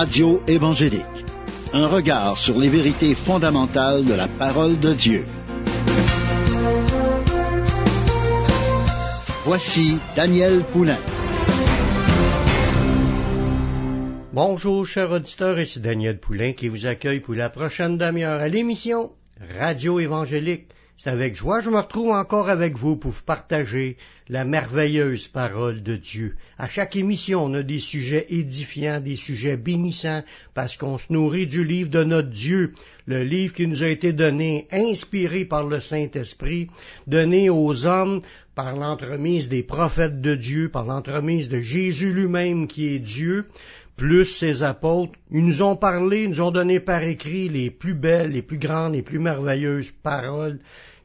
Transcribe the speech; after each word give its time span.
Radio 0.00 0.40
évangélique. 0.46 1.24
Un 1.72 1.88
regard 1.88 2.38
sur 2.38 2.56
les 2.56 2.68
vérités 2.68 3.16
fondamentales 3.16 4.04
de 4.04 4.14
la 4.14 4.28
parole 4.28 4.78
de 4.78 4.92
Dieu. 4.94 5.24
Voici 9.44 9.98
Daniel 10.14 10.62
Poulain. 10.72 11.00
Bonjour, 14.32 14.86
chers 14.86 15.10
auditeurs, 15.10 15.58
ici 15.58 15.80
Daniel 15.80 16.20
Poulain 16.20 16.52
qui 16.52 16.68
vous 16.68 16.86
accueille 16.86 17.18
pour 17.18 17.34
la 17.34 17.50
prochaine 17.50 17.98
demi-heure 17.98 18.40
à 18.40 18.46
l'émission 18.46 19.10
Radio 19.58 19.98
évangélique. 19.98 20.68
C'est 21.00 21.10
avec 21.10 21.36
joie 21.36 21.60
que 21.60 21.66
je 21.66 21.70
me 21.70 21.78
retrouve 21.78 22.10
encore 22.10 22.48
avec 22.48 22.76
vous 22.76 22.96
pour 22.96 23.12
vous 23.12 23.22
partager 23.24 23.96
la 24.28 24.44
merveilleuse 24.44 25.28
parole 25.28 25.80
de 25.84 25.94
Dieu. 25.94 26.34
À 26.58 26.66
chaque 26.66 26.96
émission, 26.96 27.44
on 27.44 27.54
a 27.54 27.62
des 27.62 27.78
sujets 27.78 28.26
édifiants, 28.30 29.00
des 29.00 29.14
sujets 29.14 29.56
bénissants, 29.56 30.24
parce 30.54 30.76
qu'on 30.76 30.98
se 30.98 31.12
nourrit 31.12 31.46
du 31.46 31.62
livre 31.62 31.88
de 31.88 32.02
notre 32.02 32.30
Dieu, 32.30 32.74
le 33.06 33.22
livre 33.22 33.54
qui 33.54 33.68
nous 33.68 33.84
a 33.84 33.88
été 33.88 34.12
donné, 34.12 34.66
inspiré 34.72 35.44
par 35.44 35.64
le 35.64 35.78
Saint-Esprit, 35.78 36.68
donné 37.06 37.48
aux 37.48 37.86
hommes 37.86 38.20
par 38.56 38.74
l'entremise 38.74 39.48
des 39.48 39.62
prophètes 39.62 40.20
de 40.20 40.34
Dieu, 40.34 40.68
par 40.68 40.84
l'entremise 40.84 41.48
de 41.48 41.58
Jésus 41.58 42.12
lui-même 42.12 42.66
qui 42.66 42.88
est 42.88 42.98
Dieu, 42.98 43.46
plus 43.98 44.26
ses 44.26 44.62
apôtres, 44.62 45.18
ils 45.32 45.44
nous 45.44 45.60
ont 45.60 45.76
parlé, 45.76 46.28
nous 46.28 46.40
ont 46.40 46.52
donné 46.52 46.78
par 46.78 47.02
écrit 47.02 47.48
les 47.48 47.68
plus 47.68 47.94
belles, 47.94 48.30
les 48.30 48.42
plus 48.42 48.56
grandes, 48.56 48.94
les 48.94 49.02
plus 49.02 49.18
merveilleuses 49.18 49.92
paroles 50.02 50.60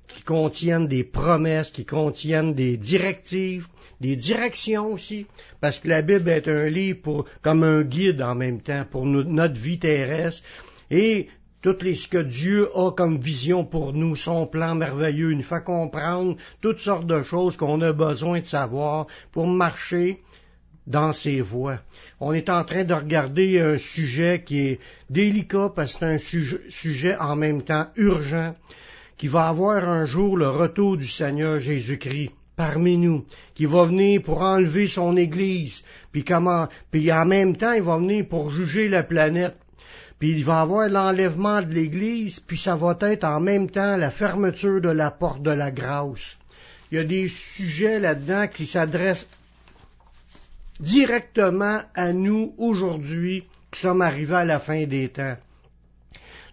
qui 0.07 0.21
contiennent 0.21 0.87
des 0.87 1.03
promesses, 1.03 1.71
qui 1.71 1.85
contiennent 1.85 2.53
des 2.53 2.77
directives, 2.77 3.67
des 3.99 4.15
directions 4.15 4.93
aussi, 4.93 5.25
parce 5.59 5.79
que 5.79 5.87
la 5.87 6.03
Bible 6.03 6.29
est 6.29 6.47
un 6.47 6.67
livre 6.67 7.25
comme 7.41 7.63
un 7.63 7.81
guide 7.81 8.21
en 8.21 8.35
même 8.35 8.61
temps 8.61 8.85
pour 8.89 9.05
notre 9.07 9.59
vie 9.59 9.79
terrestre, 9.79 10.43
et 10.91 11.29
tout 11.63 11.77
ce 11.79 12.07
que 12.07 12.21
Dieu 12.21 12.69
a 12.75 12.91
comme 12.91 13.17
vision 13.17 13.65
pour 13.65 13.93
nous, 13.93 14.15
son 14.15 14.45
plan 14.45 14.75
merveilleux, 14.75 15.31
il 15.31 15.37
nous 15.37 15.43
fait 15.43 15.63
comprendre 15.63 16.35
toutes 16.61 16.79
sortes 16.79 17.07
de 17.07 17.23
choses 17.23 17.57
qu'on 17.57 17.81
a 17.81 17.91
besoin 17.93 18.41
de 18.41 18.45
savoir 18.45 19.07
pour 19.31 19.47
marcher 19.47 20.19
dans 20.87 21.13
ses 21.13 21.41
voies. 21.41 21.79
On 22.19 22.33
est 22.33 22.49
en 22.49 22.63
train 22.63 22.83
de 22.83 22.93
regarder 22.93 23.59
un 23.59 23.77
sujet 23.77 24.43
qui 24.45 24.59
est 24.59 24.79
délicat 25.09 25.71
parce 25.75 25.93
que 25.93 25.99
c'est 25.99 26.05
un 26.05 26.59
sujet, 26.69 27.15
en 27.17 27.35
même 27.35 27.61
temps 27.61 27.87
urgent 27.95 28.55
qui 29.17 29.27
va 29.27 29.47
avoir 29.47 29.87
un 29.87 30.05
jour 30.05 30.37
le 30.37 30.49
retour 30.49 30.97
du 30.97 31.07
Seigneur 31.07 31.59
Jésus-Christ 31.59 32.31
parmi 32.55 32.97
nous, 32.97 33.25
qui 33.55 33.65
va 33.65 33.85
venir 33.85 34.21
pour 34.21 34.41
enlever 34.41 34.87
son 34.87 35.17
Église, 35.17 35.83
puis 36.11 36.23
comment, 36.23 36.67
puis 36.91 37.11
en 37.11 37.25
même 37.25 37.55
temps, 37.55 37.73
il 37.73 37.81
va 37.81 37.97
venir 37.97 38.27
pour 38.27 38.51
juger 38.51 38.89
la 38.89 39.03
planète. 39.03 39.55
Puis 40.19 40.31
il 40.31 40.45
va 40.45 40.61
avoir 40.61 40.87
l'enlèvement 40.87 41.61
de 41.61 41.73
l'Église, 41.73 42.39
puis 42.39 42.57
ça 42.57 42.75
va 42.75 42.97
être 43.01 43.23
en 43.23 43.39
même 43.39 43.69
temps 43.69 43.97
la 43.97 44.11
fermeture 44.11 44.79
de 44.79 44.89
la 44.89 45.11
porte 45.11 45.41
de 45.41 45.51
la 45.51 45.71
grâce. 45.71 46.37
Il 46.91 46.97
y 46.97 46.99
a 46.99 47.03
des 47.03 47.27
sujets 47.27 47.99
là-dedans 47.99 48.47
qui 48.47 48.67
s'adressent 48.67 49.27
directement 50.79 51.81
à 51.93 52.13
nous 52.13 52.53
aujourd'hui 52.57 53.43
qui 53.71 53.79
sommes 53.81 54.01
arrivés 54.01 54.35
à 54.35 54.45
la 54.45 54.59
fin 54.59 54.85
des 54.85 55.09
temps. 55.09 55.37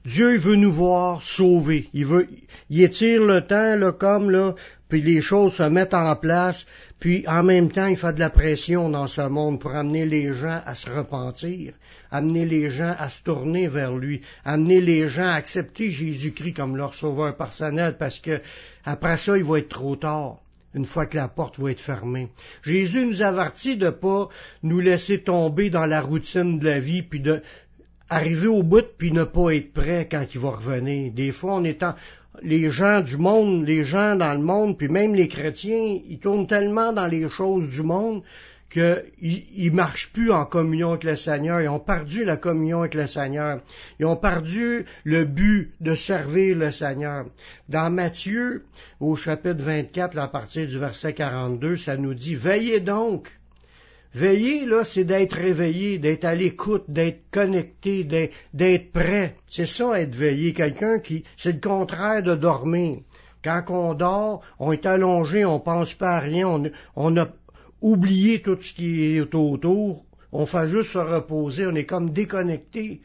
Dieu 0.04 0.38
veut 0.38 0.56
nous 0.56 0.72
voir 0.72 1.22
sauvés. 1.22 1.88
Il 1.92 2.06
veut, 2.06 2.26
il 2.70 2.82
étire 2.82 3.22
le 3.22 3.42
temps, 3.42 3.76
là, 3.76 3.92
comme, 3.92 4.30
là, 4.30 4.54
puis 4.88 5.02
les 5.02 5.20
choses 5.20 5.54
se 5.54 5.62
mettent 5.62 5.94
en 5.94 6.16
place, 6.16 6.66
puis 6.98 7.26
en 7.28 7.42
même 7.42 7.70
temps, 7.70 7.86
il 7.86 7.96
fait 7.96 8.14
de 8.14 8.20
la 8.20 8.30
pression 8.30 8.88
dans 8.88 9.06
ce 9.06 9.20
monde 9.20 9.60
pour 9.60 9.74
amener 9.74 10.06
les 10.06 10.32
gens 10.34 10.60
à 10.64 10.74
se 10.74 10.90
repentir, 10.90 11.74
amener 12.10 12.46
les 12.46 12.70
gens 12.70 12.94
à 12.98 13.08
se 13.08 13.22
tourner 13.22 13.68
vers 13.68 13.94
lui, 13.94 14.22
amener 14.44 14.80
les 14.80 15.08
gens 15.08 15.28
à 15.28 15.34
accepter 15.34 15.90
Jésus-Christ 15.90 16.54
comme 16.54 16.76
leur 16.76 16.94
sauveur 16.94 17.36
personnel, 17.36 17.96
parce 17.98 18.20
que 18.20 18.40
après 18.84 19.18
ça, 19.18 19.36
il 19.36 19.44
va 19.44 19.58
être 19.58 19.68
trop 19.68 19.96
tard 19.96 20.38
une 20.74 20.84
fois 20.84 21.06
que 21.06 21.16
la 21.16 21.28
porte 21.28 21.58
va 21.58 21.70
être 21.70 21.80
fermée. 21.80 22.28
Jésus 22.62 23.04
nous 23.04 23.22
avertit 23.22 23.76
de 23.76 23.90
pas 23.90 24.28
nous 24.62 24.80
laisser 24.80 25.22
tomber 25.22 25.70
dans 25.70 25.86
la 25.86 26.00
routine 26.00 26.58
de 26.58 26.64
la 26.64 26.78
vie, 26.78 27.02
puis 27.02 27.20
de 27.20 27.42
arriver 28.08 28.48
au 28.48 28.62
bout 28.62 28.84
puis 28.98 29.12
ne 29.12 29.24
pas 29.24 29.52
être 29.54 29.72
prêt 29.72 30.08
quand 30.10 30.26
il 30.34 30.40
va 30.40 30.50
revenir. 30.50 31.12
Des 31.12 31.32
fois, 31.32 31.54
on 31.54 31.64
est 31.64 31.82
en, 31.82 31.94
les 32.42 32.70
gens 32.70 33.00
du 33.00 33.16
monde, 33.16 33.64
les 33.66 33.84
gens 33.84 34.16
dans 34.16 34.34
le 34.34 34.40
monde, 34.40 34.76
puis 34.76 34.88
même 34.88 35.14
les 35.14 35.28
chrétiens, 35.28 35.98
ils 36.08 36.18
tournent 36.18 36.46
tellement 36.46 36.92
dans 36.92 37.06
les 37.06 37.28
choses 37.28 37.68
du 37.68 37.82
monde 37.82 38.22
qu'ils 38.70 39.72
ne 39.72 39.76
marchent 39.76 40.12
plus 40.12 40.30
en 40.30 40.46
communion 40.46 40.90
avec 40.90 41.04
le 41.04 41.16
Seigneur. 41.16 41.60
Ils 41.60 41.68
ont 41.68 41.80
perdu 41.80 42.24
la 42.24 42.36
communion 42.36 42.80
avec 42.80 42.94
le 42.94 43.06
Seigneur. 43.06 43.60
Ils 43.98 44.06
ont 44.06 44.16
perdu 44.16 44.84
le 45.04 45.24
but 45.24 45.72
de 45.80 45.94
servir 45.94 46.56
le 46.56 46.70
Seigneur. 46.70 47.26
Dans 47.68 47.90
Matthieu, 47.90 48.64
au 49.00 49.16
chapitre 49.16 49.62
24, 49.62 50.16
à 50.18 50.28
partir 50.28 50.66
du 50.66 50.78
verset 50.78 51.12
42, 51.12 51.76
ça 51.76 51.96
nous 51.96 52.14
dit, 52.14 52.34
Veillez 52.34 52.80
donc, 52.80 53.28
Veiller, 54.12 54.66
là, 54.66 54.82
c'est 54.82 55.04
d'être 55.04 55.34
réveillé, 55.34 55.98
d'être 55.98 56.24
à 56.24 56.34
l'écoute, 56.34 56.84
d'être 56.88 57.30
connecté, 57.30 58.02
d'être 58.52 58.92
prêt. 58.92 59.36
C'est 59.46 59.66
ça, 59.66 60.00
être 60.00 60.14
veillé. 60.16 60.52
Quelqu'un 60.52 60.98
qui, 60.98 61.22
c'est 61.36 61.52
le 61.52 61.60
contraire 61.60 62.22
de 62.22 62.34
dormir. 62.34 62.98
Quand 63.42 63.62
on 63.68 63.94
dort, 63.94 64.42
on 64.58 64.72
est 64.72 64.84
allongé, 64.84 65.44
on 65.44 65.60
pense 65.60 65.94
pas 65.94 66.16
à 66.16 66.20
rien, 66.20 66.46
on, 66.46 66.70
on 66.96 67.16
a 67.16 67.26
oublié 67.80 68.42
tout 68.42 68.60
ce 68.60 68.74
qui 68.74 69.16
est 69.16 69.20
autour, 69.20 70.04
on 70.32 70.46
fait 70.46 70.68
juste 70.68 70.92
se 70.92 70.98
reposer, 70.98 71.66
on 71.66 71.74
est 71.74 71.86
comme 71.86 72.10
déconnecté. 72.10 73.00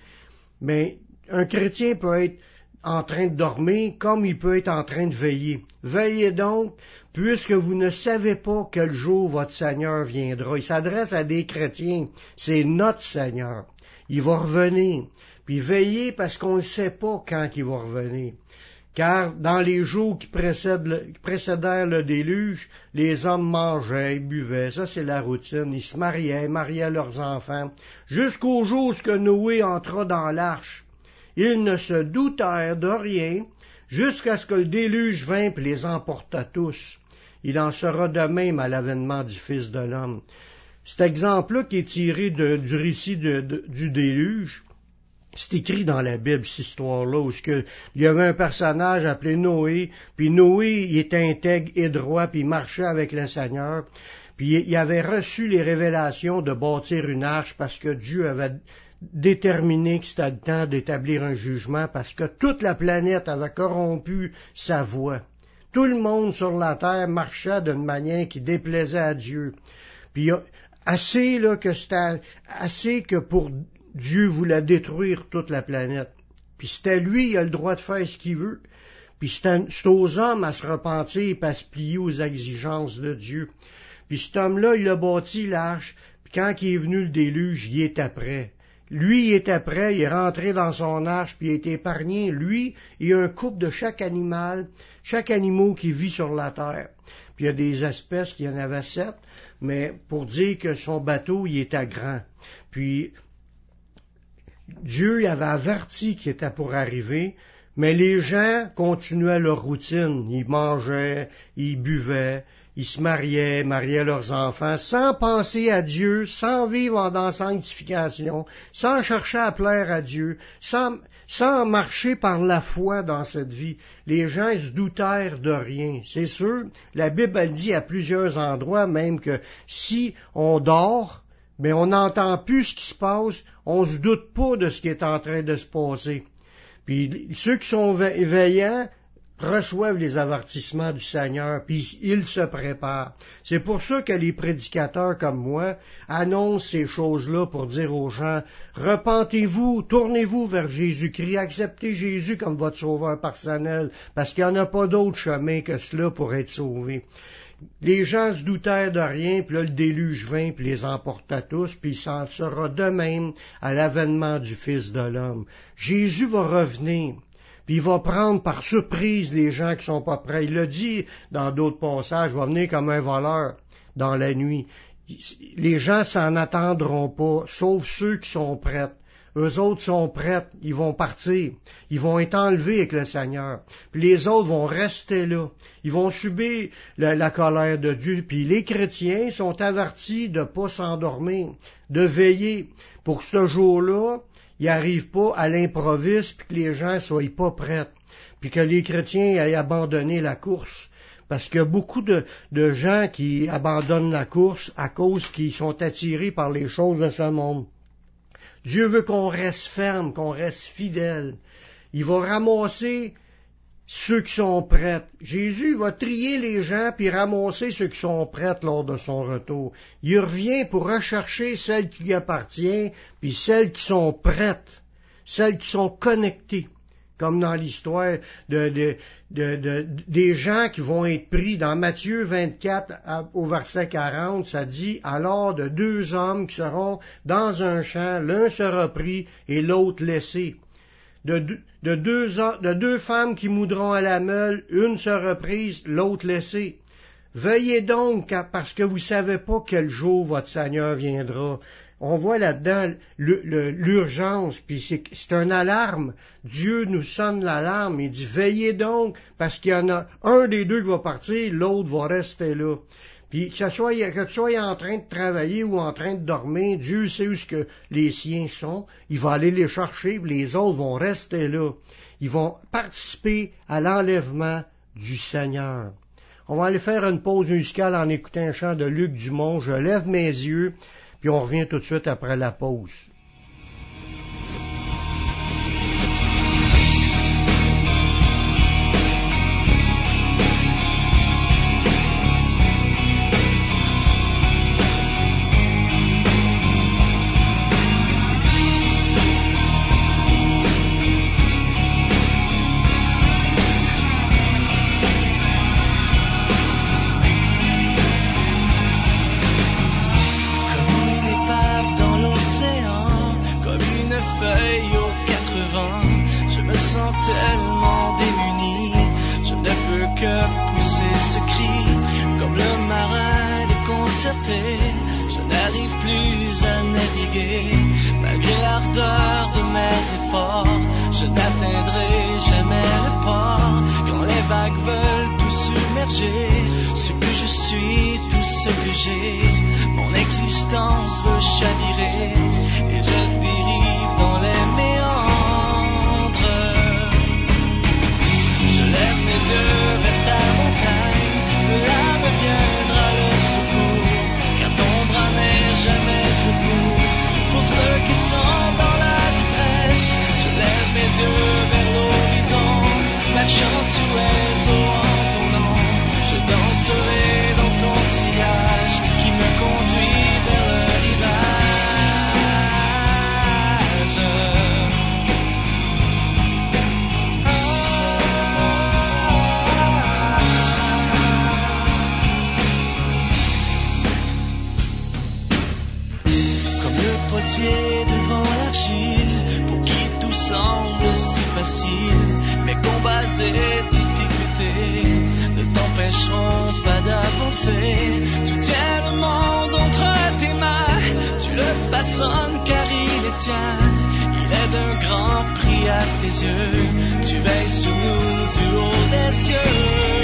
Mais 0.61 0.99
un 1.29 1.45
chrétien 1.45 1.95
peut 1.95 2.23
être 2.23 2.39
en 2.83 3.03
train 3.03 3.27
de 3.27 3.35
dormir 3.35 3.93
comme 3.97 4.25
il 4.25 4.37
peut 4.37 4.57
être 4.57 4.67
en 4.67 4.83
train 4.83 5.07
de 5.07 5.15
veiller. 5.15 5.65
Veillez 5.83 6.31
donc 6.31 6.75
puisque 7.13 7.51
vous 7.51 7.75
ne 7.75 7.89
savez 7.89 8.35
pas 8.35 8.69
quel 8.71 8.91
jour 8.91 9.27
votre 9.27 9.51
Seigneur 9.51 10.03
viendra. 10.03 10.57
Il 10.57 10.63
s'adresse 10.63 11.13
à 11.13 11.23
des 11.23 11.45
chrétiens. 11.45 12.07
C'est 12.35 12.63
notre 12.63 13.01
Seigneur. 13.01 13.65
Il 14.09 14.21
va 14.21 14.37
revenir. 14.37 15.05
Puis 15.45 15.59
veillez 15.59 16.11
parce 16.11 16.37
qu'on 16.37 16.57
ne 16.57 16.61
sait 16.61 16.91
pas 16.91 17.23
quand 17.27 17.49
il 17.55 17.63
va 17.63 17.79
revenir. 17.79 18.33
Car 18.95 19.35
dans 19.35 19.59
les 19.59 19.83
jours 19.83 20.17
qui, 20.17 20.27
précédèrent 20.27 21.85
le 21.85 22.01
déluge, 22.01 22.69
les 22.93 23.25
hommes 23.25 23.47
mangeaient, 23.47 24.19
buvaient, 24.19 24.71
ça 24.71 24.87
c'est 24.87 25.03
la 25.03 25.21
routine, 25.21 25.73
ils 25.73 25.81
se 25.81 25.97
mariaient, 25.97 26.47
mariaient 26.47 26.89
leurs 26.89 27.19
enfants, 27.19 27.71
jusqu'au 28.07 28.63
jour 28.63 28.95
où 29.05 29.11
Noé 29.17 29.61
entra 29.61 30.05
dans 30.05 30.31
l'arche. 30.31 30.85
Ils 31.35 31.61
ne 31.61 31.75
se 31.75 32.01
doutèrent 32.01 32.77
de 32.77 32.87
rien, 32.87 33.45
jusqu'à 33.89 34.37
ce 34.37 34.45
que 34.45 34.55
le 34.55 34.65
déluge 34.65 35.25
vint 35.25 35.51
et 35.51 35.53
les 35.57 35.85
emporta 35.85 36.45
tous 36.45 36.97
il 37.45 37.59
en 37.59 37.71
sera 37.71 38.07
de 38.07 38.21
même 38.21 38.59
à 38.59 38.67
l'avènement 38.67 39.23
du 39.23 39.35
Fils 39.35 39.69
de 39.69 39.79
l'homme. 39.79 40.21
Cet 40.83 41.01
exemple-là 41.01 41.63
qui 41.63 41.77
est 41.77 41.83
tiré 41.83 42.31
du 42.31 42.75
récit 42.75 43.17
du 43.17 43.91
déluge, 43.91 44.63
c'est 45.35 45.53
écrit 45.53 45.83
dans 45.83 46.01
la 46.01 46.17
Bible, 46.17 46.45
cette 46.45 46.65
histoire-là, 46.65 47.19
où 47.19 47.31
il 47.31 48.01
y 48.01 48.07
avait 48.07 48.27
un 48.27 48.33
personnage 48.33 49.05
appelé 49.05 49.35
Noé, 49.35 49.91
puis 50.15 50.29
Noé, 50.29 50.87
il 50.89 50.97
était 50.97 51.29
intègre 51.29 51.71
et 51.75 51.89
droit, 51.89 52.27
puis 52.27 52.39
il 52.39 52.47
marchait 52.47 52.85
avec 52.85 53.11
le 53.11 53.27
Seigneur, 53.27 53.83
puis 54.37 54.63
il 54.65 54.75
avait 54.75 55.01
reçu 55.01 55.47
les 55.47 55.61
révélations 55.61 56.41
de 56.41 56.53
bâtir 56.53 57.09
une 57.09 57.23
arche 57.23 57.55
parce 57.57 57.77
que 57.77 57.89
Dieu 57.89 58.27
avait 58.27 58.55
déterminé 59.01 59.99
que 59.99 60.07
c'était 60.07 60.29
le 60.29 60.37
temps 60.37 60.65
d'établir 60.65 61.23
un 61.23 61.35
jugement 61.35 61.87
parce 61.91 62.13
que 62.13 62.25
toute 62.25 62.61
la 62.61 62.75
planète 62.75 63.27
avait 63.27 63.51
corrompu 63.51 64.33
sa 64.53 64.83
voix. 64.83 65.21
Tout 65.71 65.85
le 65.85 65.99
monde 65.99 66.33
sur 66.33 66.51
la 66.51 66.75
terre 66.75 67.07
marchait 67.07 67.61
d'une 67.61 67.83
manière 67.83 68.27
qui 68.27 68.39
déplaisait 68.39 68.97
à 68.97 69.13
Dieu. 69.13 69.53
Puis 70.13 70.31
assez 70.85 71.39
là 71.39 71.57
que 71.57 71.73
c'était 71.73 72.21
assez 72.47 73.03
que 73.03 73.17
pour 73.17 73.51
Dieu 73.95 74.27
voulait 74.27 74.61
détruire 74.61 75.27
toute 75.29 75.49
la 75.49 75.61
planète. 75.61 76.11
Puis 76.57 76.67
c'était 76.67 76.99
lui, 76.99 77.31
il 77.31 77.37
a 77.37 77.43
le 77.43 77.49
droit 77.49 77.75
de 77.75 77.81
faire 77.81 78.05
ce 78.05 78.17
qu'il 78.17 78.35
veut. 78.35 78.61
Puis 79.19 79.29
c'est 79.41 79.87
aux 79.87 80.19
hommes 80.19 80.43
à 80.43 80.51
se 80.51 80.67
repentir 80.67 81.21
et 81.21 81.39
à 81.41 81.53
se 81.53 81.63
plier 81.63 81.97
aux 81.97 82.11
exigences 82.11 82.99
de 82.99 83.13
Dieu. 83.13 83.49
Puis 84.09 84.19
cet 84.19 84.35
homme-là, 84.35 84.75
il 84.75 84.89
a 84.89 84.97
bâti 84.97 85.47
l'arche. 85.47 85.95
Puis 86.23 86.33
quand 86.33 86.53
il 86.61 86.73
est 86.73 86.77
venu 86.77 87.03
le 87.03 87.09
déluge, 87.09 87.67
il 87.67 87.81
est 87.81 87.97
après. 87.97 88.51
Lui, 88.91 89.29
il 89.29 89.33
était 89.33 89.61
prêt, 89.61 89.95
il 89.95 90.01
est 90.01 90.07
rentré 90.07 90.53
dans 90.53 90.71
son 90.71 91.05
arche, 91.05 91.37
puis 91.37 91.47
il 91.47 91.51
a 91.51 91.55
été 91.55 91.71
épargné. 91.71 92.29
Lui, 92.29 92.75
il 92.99 93.13
a 93.13 93.19
un 93.19 93.29
couple 93.29 93.57
de 93.57 93.69
chaque 93.69 94.01
animal, 94.01 94.67
chaque 95.03 95.31
animal 95.31 95.73
qui 95.73 95.91
vit 95.91 96.11
sur 96.11 96.33
la 96.33 96.51
terre. 96.51 96.89
Puis 97.35 97.45
il 97.45 97.47
y 97.47 97.49
a 97.49 97.53
des 97.53 97.83
espèces, 97.83 98.33
qui 98.33 98.47
en 98.47 98.57
avait 98.57 98.83
sept, 98.83 99.15
mais 99.59 99.93
pour 100.07 100.25
dire 100.25 100.57
que 100.59 100.75
son 100.75 100.99
bateau, 100.99 101.47
il 101.47 101.59
était 101.59 101.87
grand. 101.87 102.21
Puis 102.69 103.11
Dieu 104.81 105.27
avait 105.29 105.45
averti 105.45 106.15
qu'il 106.15 106.31
était 106.31 106.49
pour 106.49 106.73
arriver, 106.73 107.35
mais 107.77 107.93
les 107.93 108.21
gens 108.21 108.69
continuaient 108.75 109.39
leur 109.39 109.61
routine. 109.61 110.29
Ils 110.31 110.47
mangeaient, 110.47 111.29
ils 111.55 111.81
buvaient, 111.81 112.45
ils 112.75 112.85
se 112.85 112.99
mariaient, 112.99 113.63
mariaient 113.63 114.03
leurs 114.03 114.31
enfants, 114.31 114.77
sans 114.77 115.13
penser 115.13 115.69
à 115.69 115.81
Dieu, 115.81 116.25
sans 116.25 116.67
vivre 116.67 117.09
dans 117.11 117.31
sanctification, 117.31 118.45
sans 118.73 119.03
chercher 119.03 119.37
à 119.37 119.51
plaire 119.51 119.91
à 119.91 120.01
Dieu, 120.01 120.37
sans, 120.59 120.97
sans 121.27 121.65
marcher 121.65 122.15
par 122.15 122.39
la 122.39 122.61
foi 122.61 123.03
dans 123.03 123.23
cette 123.23 123.53
vie. 123.53 123.77
Les 124.07 124.27
gens 124.27 124.51
se 124.57 124.69
doutèrent 124.69 125.39
de 125.39 125.51
rien. 125.51 126.01
C'est 126.05 126.25
sûr, 126.25 126.63
la 126.93 127.09
Bible 127.09 127.37
elle 127.37 127.53
dit 127.53 127.73
à 127.73 127.81
plusieurs 127.81 128.37
endroits 128.37 128.87
même 128.87 129.19
que 129.19 129.39
si 129.67 130.15
on 130.33 130.59
dort, 130.59 131.23
mais 131.59 131.73
on 131.73 131.87
n'entend 131.87 132.37
plus 132.37 132.65
ce 132.65 132.75
qui 132.75 132.85
se 132.87 132.95
passe, 132.95 133.43
on 133.65 133.85
se 133.85 133.97
doute 133.97 134.33
pas 134.33 134.57
de 134.57 134.69
ce 134.69 134.81
qui 134.81 134.89
est 134.89 135.03
en 135.03 135.19
train 135.19 135.41
de 135.41 135.55
se 135.55 135.65
passer. 135.65 136.23
Puis 136.85 137.29
ceux 137.33 137.57
qui 137.57 137.67
sont 137.67 137.93
veillants 137.93 138.87
reçoivent 139.39 139.97
les 139.97 140.17
avertissements 140.17 140.93
du 140.93 141.03
Seigneur, 141.03 141.65
puis 141.65 141.97
ils 142.01 142.23
se 142.23 142.41
préparent. 142.41 143.13
C'est 143.43 143.59
pour 143.59 143.81
ça 143.81 144.01
que 144.01 144.13
les 144.13 144.31
prédicateurs 144.31 145.17
comme 145.17 145.37
moi 145.37 145.75
annoncent 146.07 146.69
ces 146.69 146.87
choses-là 146.87 147.45
pour 147.45 147.67
dire 147.67 147.93
aux 147.93 148.09
gens, 148.09 148.43
repentez-vous, 148.75 149.81
tournez-vous 149.81 150.47
vers 150.47 150.69
Jésus-Christ, 150.69 151.37
acceptez 151.37 151.95
Jésus 151.95 152.37
comme 152.37 152.55
votre 152.55 152.77
sauveur 152.77 153.19
personnel, 153.19 153.91
parce 154.13 154.33
qu'il 154.33 154.45
n'y 154.45 154.51
en 154.51 154.55
a 154.55 154.65
pas 154.65 154.87
d'autre 154.87 155.17
chemin 155.17 155.61
que 155.61 155.77
cela 155.79 156.11
pour 156.11 156.33
être 156.33 156.49
sauvé. 156.49 157.03
Les 157.81 158.05
gens 158.05 158.33
se 158.33 158.43
doutèrent 158.43 158.91
de 158.91 158.99
rien, 158.99 159.41
puis 159.41 159.55
là 159.55 159.63
le 159.63 159.69
déluge 159.69 160.25
vint, 160.25 160.51
puis 160.51 160.65
les 160.65 160.83
emporta 160.83 161.41
tous, 161.41 161.75
puis 161.75 161.91
il 161.91 161.95
s'en 161.95 162.27
sera 162.27 162.67
de 162.67 162.89
même 162.89 163.31
à 163.61 163.73
l'avènement 163.73 164.39
du 164.39 164.55
Fils 164.55 164.91
de 164.91 165.01
l'homme. 165.01 165.45
Jésus 165.75 166.25
va 166.25 166.43
revenir. 166.47 167.15
Puis 167.65 167.75
il 167.75 167.81
va 167.81 167.99
prendre 167.99 168.43
par 168.43 168.61
surprise 168.61 169.33
les 169.33 169.51
gens 169.51 169.75
qui 169.75 169.85
sont 169.85 170.01
pas 170.01 170.17
prêts. 170.17 170.45
Il 170.45 170.53
le 170.53 170.67
dit 170.67 171.05
dans 171.31 171.51
d'autres 171.51 171.79
passages, 171.79 172.31
il 172.31 172.37
va 172.37 172.45
venir 172.45 172.69
comme 172.69 172.89
un 172.89 172.99
voleur 172.99 173.55
dans 173.95 174.15
la 174.15 174.33
nuit. 174.33 174.67
Les 175.55 175.79
gens 175.79 176.03
s'en 176.03 176.35
attendront 176.35 177.09
pas, 177.09 177.45
sauf 177.47 177.85
ceux 177.85 178.17
qui 178.17 178.29
sont 178.29 178.57
prêts. 178.57 178.91
Eux 179.37 179.59
autres 179.59 179.81
sont 179.81 180.07
prêts, 180.07 180.47
ils 180.61 180.73
vont 180.73 180.93
partir, 180.93 181.51
ils 181.89 181.99
vont 181.99 182.19
être 182.19 182.35
enlevés 182.35 182.77
avec 182.77 182.93
le 182.93 183.03
Seigneur. 183.03 183.59
Puis 183.91 184.01
les 184.01 184.29
autres 184.29 184.47
vont 184.47 184.65
rester 184.65 185.25
là, 185.25 185.49
ils 185.83 185.91
vont 185.91 186.09
subir 186.09 186.69
la, 186.97 187.29
colère 187.31 187.77
de 187.77 187.93
Dieu. 187.93 188.23
Puis 188.25 188.45
les 188.45 188.63
chrétiens 188.63 189.29
sont 189.29 189.59
avertis 189.61 190.29
de 190.29 190.43
pas 190.43 190.69
s'endormir, 190.69 191.49
de 191.89 192.01
veiller 192.01 192.69
pour 193.03 193.23
ce 193.23 193.45
jour-là, 193.45 194.19
il 194.61 194.67
n'arrive 194.67 195.09
pas 195.09 195.33
à 195.35 195.49
l'improviste, 195.49 196.37
puis 196.37 196.47
que 196.47 196.53
les 196.53 196.73
gens 196.73 197.01
soient 197.01 197.23
pas 197.35 197.51
prêts, 197.51 197.87
puis 198.39 198.49
que 198.49 198.61
les 198.61 198.83
chrétiens 198.83 199.45
aient 199.45 199.55
abandonné 199.55 200.21
la 200.21 200.37
course. 200.37 200.89
Parce 201.27 201.49
qu'il 201.49 201.57
y 201.57 201.61
a 201.61 201.65
beaucoup 201.65 202.01
de 202.01 202.73
gens 202.73 203.09
qui 203.11 203.49
abandonnent 203.49 204.11
la 204.11 204.25
course 204.25 204.71
à 204.77 204.87
cause 204.87 205.27
qu'ils 205.27 205.53
sont 205.53 205.81
attirés 205.81 206.31
par 206.31 206.51
les 206.51 206.69
choses 206.69 206.99
de 206.99 207.09
ce 207.09 207.29
monde. 207.29 207.65
Dieu 208.65 208.87
veut 208.87 209.03
qu'on 209.03 209.27
reste 209.27 209.67
ferme, 209.67 210.13
qu'on 210.13 210.31
reste 210.31 210.63
fidèle. 210.63 211.37
Il 211.93 212.03
va 212.05 212.19
ramasser 212.19 213.13
ceux 213.87 214.21
qui 214.21 214.33
sont 214.33 214.63
prêts. 214.63 215.05
Jésus 215.21 215.75
va 215.75 215.91
trier 215.91 216.39
les 216.39 216.63
gens 216.63 216.91
puis 216.95 217.09
ramasser 217.09 217.69
ceux 217.69 217.87
qui 217.87 217.99
sont 217.99 218.25
prêts 218.25 218.55
lors 218.63 218.83
de 218.83 218.97
son 218.97 219.23
retour. 219.23 219.73
Il 220.01 220.19
revient 220.19 220.65
pour 220.65 220.87
rechercher 220.87 221.55
celles 221.55 221.89
qui 221.89 222.03
lui 222.03 222.13
appartiennent 222.13 222.91
puis 223.21 223.33
celles 223.33 223.71
qui 223.71 223.83
sont 223.83 224.11
prêtes, 224.11 224.81
celles 225.23 225.59
qui 225.59 225.69
sont 225.69 225.89
connectées. 225.89 226.67
Comme 227.17 227.39
dans 227.39 227.55
l'histoire 227.55 228.17
de, 228.49 228.97
des 229.31 230.35
gens 230.35 230.69
qui 230.69 230.81
vont 230.81 231.05
être 231.05 231.29
pris 231.29 231.57
dans 231.57 231.75
Matthieu 231.75 232.23
24 232.23 232.93
au 233.33 233.45
verset 233.45 233.87
40, 233.87 234.45
ça 234.45 234.65
dit 234.65 234.99
alors 235.03 235.53
de 235.55 235.69
deux 235.69 236.13
hommes 236.13 236.47
qui 236.47 236.55
seront 236.55 236.99
dans 237.25 237.63
un 237.63 237.83
champ, 237.83 238.19
l'un 238.21 238.49
sera 238.49 238.89
pris 238.93 239.27
et 239.47 239.61
l'autre 239.61 240.03
laissé 240.03 240.57
de, 241.25 242.73
deux, 242.73 242.97
femmes 242.97 243.35
qui 243.35 243.49
moudront 243.49 243.91
à 243.91 244.01
la 244.01 244.19
meule, 244.19 244.63
une 244.69 244.97
sera 244.97 245.35
prise, 245.35 245.81
l'autre 245.85 246.27
laissée. 246.27 246.77
Veuillez 247.33 247.81
donc, 247.81 248.33
parce 248.51 248.73
que 248.73 248.83
vous 248.83 248.99
savez 248.99 249.37
pas 249.37 249.63
quel 249.67 249.89
jour 249.89 250.23
votre 250.23 250.47
Seigneur 250.47 250.95
viendra. 250.95 251.59
On 252.07 252.17
voit 252.17 252.37
là-dedans 252.37 252.93
l'urgence, 253.17 254.59
puis 254.59 254.79
c'est 255.11 255.33
un 255.33 255.49
alarme. 255.49 256.13
Dieu 256.43 256.85
nous 256.85 257.01
sonne 257.01 257.43
l'alarme. 257.43 257.99
Il 257.99 258.11
dit, 258.11 258.27
veillez 258.27 258.73
donc, 258.73 259.17
parce 259.39 259.57
qu'il 259.57 259.71
y 259.71 259.73
en 259.73 259.89
a 259.89 260.05
un 260.21 260.47
des 260.47 260.65
deux 260.65 260.83
qui 260.83 260.89
va 260.89 260.99
partir, 260.99 261.51
l'autre 261.51 261.89
va 261.89 262.05
rester 262.05 262.53
là. 262.53 262.75
Puis 263.31 263.49
que, 263.49 263.69
soit, 263.71 263.95
que 263.95 264.25
tu 264.25 264.33
sois 264.33 264.61
en 264.61 264.75
train 264.75 264.97
de 264.97 265.09
travailler 265.09 265.63
ou 265.63 265.79
en 265.79 265.91
train 265.93 266.13
de 266.13 266.23
dormir, 266.23 266.77
Dieu 266.77 267.07
sait 267.07 267.27
où 267.27 267.33
ce 267.33 267.47
que 267.47 267.67
les 267.89 268.11
siens 268.11 268.45
sont. 268.47 268.85
Il 269.09 269.17
va 269.17 269.31
aller 269.31 269.49
les 269.49 269.67
chercher, 269.67 270.21
les 270.23 270.55
autres 270.55 270.77
vont 270.77 270.93
rester 270.93 271.47
là. 271.47 271.71
Ils 272.21 272.29
vont 272.29 272.53
participer 272.71 273.51
à 273.67 273.81
l'enlèvement 273.81 274.61
du 274.95 275.17
Seigneur. 275.17 275.91
On 276.47 276.57
va 276.57 276.65
aller 276.65 276.77
faire 276.77 277.03
une 277.03 277.23
pause 277.23 277.49
musicale 277.49 277.95
en 277.95 278.07
écoutant 278.09 278.41
un 278.41 278.53
chant 278.53 278.75
de 278.75 278.85
Luc 278.85 279.13
Dumont. 279.13 279.59
Je 279.59 279.71
lève 279.71 280.07
mes 280.07 280.27
yeux, 280.27 280.75
puis 281.25 281.33
on 281.33 281.41
revient 281.41 281.65
tout 281.67 281.79
de 281.79 281.83
suite 281.83 282.05
après 282.05 282.37
la 282.37 282.51
pause. 282.51 282.91
Tu 407.27 407.39
veilles 407.39 407.69
sur 407.69 407.95
nous 407.95 408.47
du 408.57 408.75
haut 408.77 409.09
des 409.11 409.31
cieux. 409.43 410.14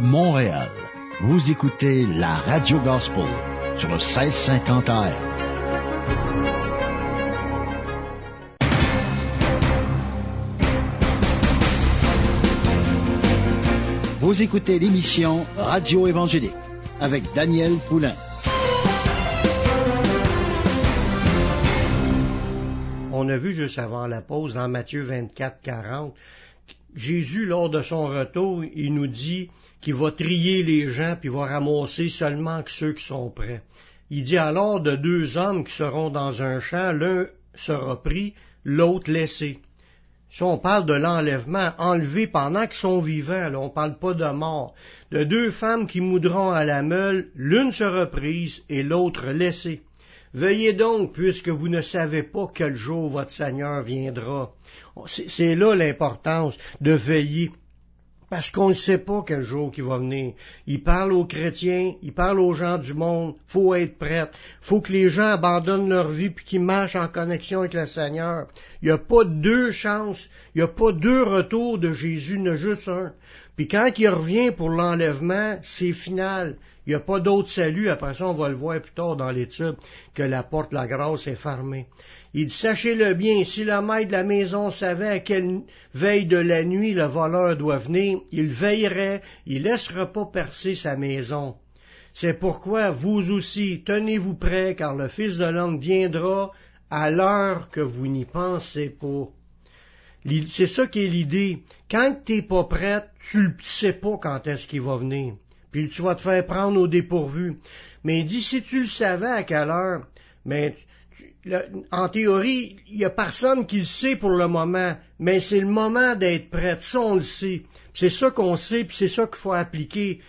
Montréal. 0.00 0.70
Vous 1.20 1.50
écoutez 1.50 2.06
la 2.06 2.34
Radio 2.34 2.78
Gospel 2.80 3.28
sur 3.76 3.88
le 3.88 3.96
1650 3.96 4.88
AM. 4.88 5.12
Vous 14.20 14.42
écoutez 14.42 14.78
l'émission 14.78 15.46
Radio 15.56 16.06
Évangélique 16.06 16.52
avec 17.00 17.24
Daniel 17.34 17.78
Poulain. 17.88 18.14
On 23.12 23.28
a 23.28 23.36
vu 23.36 23.54
juste 23.54 23.78
avant 23.78 24.06
la 24.06 24.20
pause 24.20 24.54
dans 24.54 24.68
Matthieu 24.68 25.02
24, 25.02 25.60
40, 25.62 26.14
Jésus, 26.94 27.46
lors 27.46 27.70
de 27.70 27.82
son 27.82 28.06
retour, 28.06 28.64
il 28.74 28.94
nous 28.94 29.06
dit 29.06 29.50
qu'il 29.80 29.94
va 29.94 30.10
trier 30.10 30.62
les 30.62 30.90
gens 30.90 31.16
puis 31.20 31.28
va 31.28 31.46
ramasser 31.46 32.08
seulement 32.08 32.62
ceux 32.66 32.92
qui 32.92 33.04
sont 33.04 33.30
prêts. 33.30 33.62
Il 34.10 34.24
dit 34.24 34.38
alors 34.38 34.80
de 34.80 34.96
deux 34.96 35.36
hommes 35.36 35.64
qui 35.64 35.72
seront 35.72 36.10
dans 36.10 36.42
un 36.42 36.60
champ, 36.60 36.92
l'un 36.92 37.26
sera 37.54 38.02
pris, 38.02 38.34
l'autre 38.64 39.10
laissé. 39.10 39.60
Si 40.30 40.42
on 40.42 40.58
parle 40.58 40.84
de 40.84 40.94
l'enlèvement, 40.94 41.72
enlevé 41.78 42.26
pendant 42.26 42.66
qu'ils 42.66 42.74
sont 42.74 42.98
vivants, 42.98 43.48
là, 43.48 43.58
on 43.58 43.70
parle 43.70 43.98
pas 43.98 44.12
de 44.12 44.30
mort. 44.30 44.74
De 45.10 45.24
deux 45.24 45.50
femmes 45.50 45.86
qui 45.86 46.02
moudront 46.02 46.50
à 46.50 46.64
la 46.64 46.82
meule, 46.82 47.28
l'une 47.34 47.72
sera 47.72 48.06
prise 48.06 48.62
et 48.68 48.82
l'autre 48.82 49.30
laissée. 49.30 49.82
Veuillez 50.34 50.74
donc, 50.74 51.14
puisque 51.14 51.48
vous 51.48 51.68
ne 51.68 51.80
savez 51.80 52.22
pas 52.22 52.46
quel 52.54 52.76
jour 52.76 53.08
votre 53.08 53.30
Seigneur 53.30 53.82
viendra. 53.82 54.52
C'est 55.06 55.54
là 55.54 55.74
l'importance 55.74 56.56
de 56.80 56.92
veiller. 56.92 57.50
Parce 58.30 58.50
qu'on 58.50 58.68
ne 58.68 58.74
sait 58.74 58.98
pas 58.98 59.24
quel 59.26 59.42
jour 59.42 59.70
qui 59.72 59.80
va 59.80 59.96
venir. 59.98 60.34
Il 60.66 60.82
parle 60.82 61.14
aux 61.14 61.24
chrétiens, 61.24 61.94
il 62.02 62.12
parle 62.12 62.40
aux 62.40 62.52
gens 62.52 62.76
du 62.76 62.92
monde. 62.92 63.36
Faut 63.46 63.74
être 63.74 63.96
prêt. 63.96 64.30
Faut 64.60 64.82
que 64.82 64.92
les 64.92 65.08
gens 65.08 65.32
abandonnent 65.32 65.88
leur 65.88 66.10
vie 66.10 66.28
puis 66.28 66.44
qu'ils 66.44 66.60
marchent 66.60 66.96
en 66.96 67.08
connexion 67.08 67.60
avec 67.60 67.72
le 67.72 67.86
Seigneur. 67.86 68.48
Il 68.82 68.88
n'y 68.88 68.92
a 68.92 68.98
pas 68.98 69.24
deux 69.24 69.72
chances. 69.72 70.28
Il 70.54 70.58
n'y 70.58 70.64
a 70.64 70.68
pas 70.68 70.92
deux 70.92 71.22
retours 71.22 71.78
de 71.78 71.94
Jésus, 71.94 72.36
il 72.38 72.44
y 72.44 72.48
a 72.50 72.56
juste 72.56 72.88
un. 72.88 73.14
Puis 73.56 73.66
quand 73.66 73.90
il 73.96 74.08
revient 74.08 74.52
pour 74.52 74.68
l'enlèvement, 74.68 75.56
c'est 75.62 75.92
final. 75.92 76.58
Il 76.86 76.90
n'y 76.90 76.94
a 76.94 77.00
pas 77.00 77.20
d'autre 77.20 77.48
salut. 77.48 77.88
Après 77.88 78.14
ça, 78.14 78.26
on 78.26 78.34
va 78.34 78.50
le 78.50 78.54
voir 78.54 78.80
plus 78.80 78.92
tard 78.92 79.16
dans 79.16 79.30
l'étude, 79.30 79.76
que 80.14 80.22
la 80.22 80.42
porte 80.42 80.70
de 80.70 80.76
la 80.76 80.86
grâce 80.86 81.26
est 81.26 81.34
fermée. 81.34 81.86
Il 82.34 82.50
sachez-le 82.50 83.14
bien, 83.14 83.42
si 83.44 83.64
le 83.64 83.80
maître 83.80 84.08
de 84.08 84.12
la 84.12 84.24
maison 84.24 84.70
savait 84.70 85.08
à 85.08 85.20
quelle 85.20 85.62
veille 85.94 86.26
de 86.26 86.36
la 86.36 86.62
nuit 86.64 86.92
le 86.92 87.04
voleur 87.04 87.56
doit 87.56 87.78
venir, 87.78 88.18
il 88.30 88.48
veillerait, 88.48 89.22
il 89.46 89.62
laissera 89.62 90.12
pas 90.12 90.26
percer 90.26 90.74
sa 90.74 90.96
maison. 90.96 91.56
C'est 92.12 92.34
pourquoi 92.34 92.90
vous 92.90 93.30
aussi, 93.30 93.82
tenez-vous 93.84 94.34
prêts, 94.34 94.74
car 94.76 94.94
le 94.94 95.08
Fils 95.08 95.38
de 95.38 95.46
l'homme 95.46 95.80
viendra 95.80 96.50
à 96.90 97.10
l'heure 97.10 97.70
que 97.70 97.80
vous 97.80 98.06
n'y 98.06 98.24
pensez 98.24 98.90
pas. 98.90 99.28
C'est 100.48 100.66
ça 100.66 100.86
qui 100.86 101.04
est 101.04 101.08
l'idée. 101.08 101.62
Quand 101.90 102.24
t'es 102.24 102.42
pas 102.42 102.64
prête, 102.64 103.08
tu 103.30 103.38
ne 103.38 103.52
sais 103.62 103.92
pas 103.92 104.18
quand 104.18 104.46
est-ce 104.46 104.66
qu'il 104.66 104.82
va 104.82 104.96
venir. 104.96 105.34
Puis 105.70 105.88
tu 105.88 106.02
vas 106.02 106.14
te 106.14 106.22
faire 106.22 106.44
prendre 106.46 106.80
au 106.80 106.88
dépourvu. 106.88 107.58
Mais 108.04 108.20
il 108.20 108.42
si 108.42 108.62
tu 108.62 108.80
le 108.80 108.86
savais 108.86 109.26
à 109.26 109.42
quelle 109.42 109.70
heure, 109.70 110.06
mais 110.44 110.74
en 111.90 112.08
théorie, 112.08 112.76
il 112.88 112.98
n'y 112.98 113.04
a 113.04 113.10
personne 113.10 113.66
qui 113.66 113.78
le 113.78 113.84
sait 113.84 114.16
pour 114.16 114.30
le 114.30 114.48
moment, 114.48 114.96
mais 115.18 115.40
c'est 115.40 115.60
le 115.60 115.66
moment 115.66 116.14
d'être 116.14 116.50
prêt. 116.50 116.76
Ça, 116.80 117.00
on 117.00 117.16
le 117.16 117.22
sait. 117.22 117.62
C'est 117.92 118.10
ça 118.10 118.30
qu'on 118.30 118.56
sait, 118.56 118.84
puis 118.84 118.96
c'est 118.96 119.08
ça 119.08 119.26
qu'il 119.26 119.36
faut 119.36 119.52
appliquer. 119.52 120.20